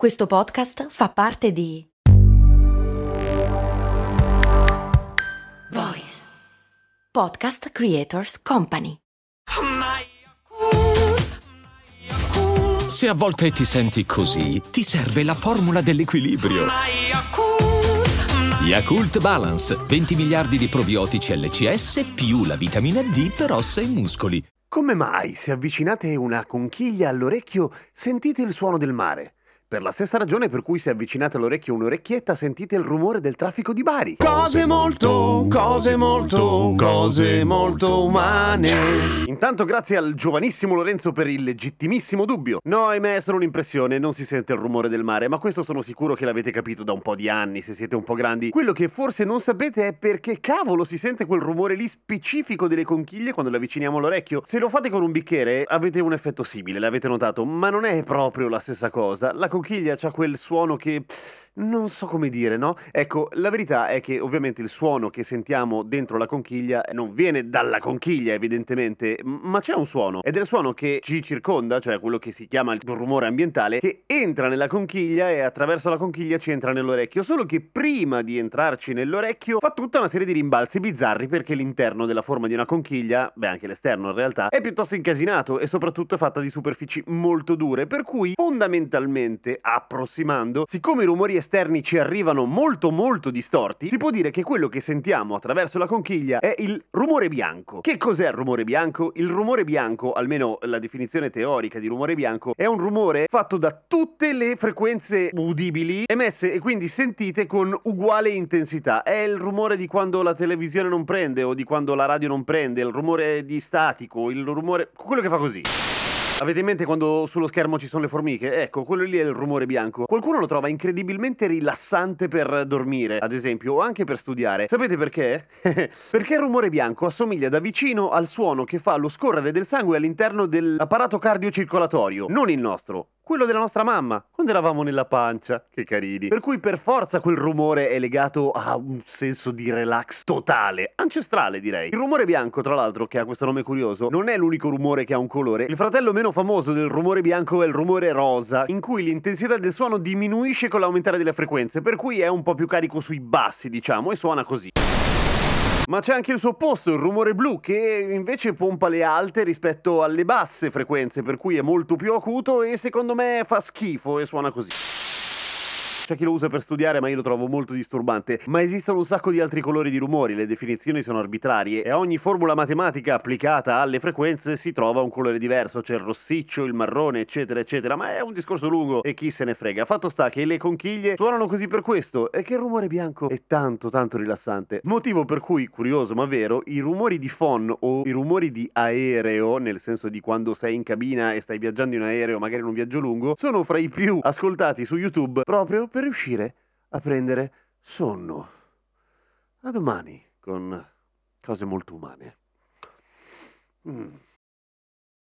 [0.00, 1.86] Questo podcast fa parte di
[5.72, 6.22] Voice
[7.10, 8.96] Podcast Creators Company.
[12.88, 16.64] Se a volte ti senti così, ti serve la formula dell'equilibrio.
[18.62, 24.42] Yakult Balance, 20 miliardi di probiotici LCS più la vitamina D per ossa e muscoli.
[24.66, 29.34] Come mai, se avvicinate una conchiglia all'orecchio, sentite il suono del mare?
[29.70, 33.72] Per la stessa ragione per cui se avvicinate all'orecchio un'orecchietta sentite il rumore del traffico
[33.72, 34.16] di Bari.
[34.16, 38.68] Cose molto, cose molto, cose molto umane.
[39.26, 42.58] Intanto grazie al giovanissimo Lorenzo per il legittimissimo dubbio.
[42.64, 45.82] No, ahimè, è solo un'impressione, non si sente il rumore del mare, ma questo sono
[45.82, 48.50] sicuro che l'avete capito da un po' di anni, se siete un po' grandi.
[48.50, 52.82] Quello che forse non sapete è perché cavolo si sente quel rumore lì specifico delle
[52.82, 54.42] conchiglie quando le avviciniamo all'orecchio.
[54.44, 58.02] Se lo fate con un bicchiere avete un effetto simile, l'avete notato, ma non è
[58.02, 59.32] proprio la stessa cosa.
[59.32, 61.04] La conchiglia ha quel suono che
[61.60, 62.74] non so come dire, no?
[62.90, 67.48] Ecco, la verità è che ovviamente il suono che sentiamo dentro la conchiglia non viene
[67.48, 72.00] dalla conchiglia, evidentemente, ma c'è un suono ed è il suono che ci circonda, cioè
[72.00, 76.38] quello che si chiama il rumore ambientale, che entra nella conchiglia e attraverso la conchiglia
[76.38, 80.80] ci entra nell'orecchio, solo che prima di entrarci nell'orecchio fa tutta una serie di rimbalzi
[80.80, 84.94] bizzarri perché l'interno della forma di una conchiglia, beh anche l'esterno in realtà, è piuttosto
[84.94, 91.06] incasinato e soprattutto è fatta di superfici molto dure, per cui fondamentalmente, approssimando, siccome i
[91.06, 91.49] rumori esterni
[91.82, 96.38] ci arrivano molto molto distorti, si può dire che quello che sentiamo attraverso la conchiglia
[96.38, 97.80] è il rumore bianco.
[97.80, 99.10] Che cos'è il rumore bianco?
[99.16, 103.76] Il rumore bianco, almeno la definizione teorica di rumore bianco, è un rumore fatto da
[103.86, 109.02] tutte le frequenze udibili emesse e quindi sentite con uguale intensità.
[109.02, 112.44] È il rumore di quando la televisione non prende o di quando la radio non
[112.44, 114.90] prende, il rumore di statico, il rumore...
[114.94, 115.62] quello che fa così.
[116.40, 118.62] Avete in mente quando sullo schermo ci sono le formiche?
[118.62, 120.06] Ecco, quello lì è il rumore bianco.
[120.06, 124.66] Qualcuno lo trova incredibilmente rilassante per dormire, ad esempio, o anche per studiare.
[124.66, 125.46] Sapete perché?
[126.10, 129.98] perché il rumore bianco assomiglia da vicino al suono che fa lo scorrere del sangue
[129.98, 135.64] all'interno dell'apparato cardiocircolatorio, non il nostro quello della nostra mamma, quando eravamo nella pancia.
[135.72, 136.26] Che carini.
[136.26, 141.60] Per cui per forza quel rumore è legato a un senso di relax totale, ancestrale
[141.60, 141.90] direi.
[141.90, 145.14] Il rumore bianco, tra l'altro, che ha questo nome curioso, non è l'unico rumore che
[145.14, 145.66] ha un colore.
[145.68, 149.72] Il fratello meno famoso del rumore bianco è il rumore rosa, in cui l'intensità del
[149.72, 153.70] suono diminuisce con l'aumentare delle frequenze, per cui è un po' più carico sui bassi,
[153.70, 154.72] diciamo, e suona così.
[155.90, 160.04] Ma c'è anche il suo opposto, il rumore blu, che invece pompa le alte rispetto
[160.04, 164.24] alle basse frequenze, per cui è molto più acuto e secondo me fa schifo e
[164.24, 164.99] suona così.
[166.10, 168.40] C'è chi lo usa per studiare, ma io lo trovo molto disturbante.
[168.46, 171.98] Ma esistono un sacco di altri colori di rumori, le definizioni sono arbitrarie e a
[171.98, 175.80] ogni formula matematica applicata alle frequenze si trova un colore diverso.
[175.82, 177.94] C'è il rossiccio, il marrone, eccetera, eccetera.
[177.94, 179.84] Ma è un discorso lungo e chi se ne frega.
[179.84, 183.42] Fatto sta che le conchiglie suonano così per questo e che il rumore bianco è
[183.46, 184.80] tanto, tanto rilassante.
[184.82, 189.58] Motivo per cui, curioso ma vero, i rumori di phon o i rumori di aereo,
[189.58, 192.74] nel senso di quando sei in cabina e stai viaggiando in aereo, magari in un
[192.74, 196.54] viaggio lungo, sono fra i più ascoltati su YouTube proprio per riuscire
[196.90, 198.50] a prendere sonno.
[199.60, 200.90] A domani con
[201.42, 202.38] cose molto umane.
[203.86, 204.14] Mm.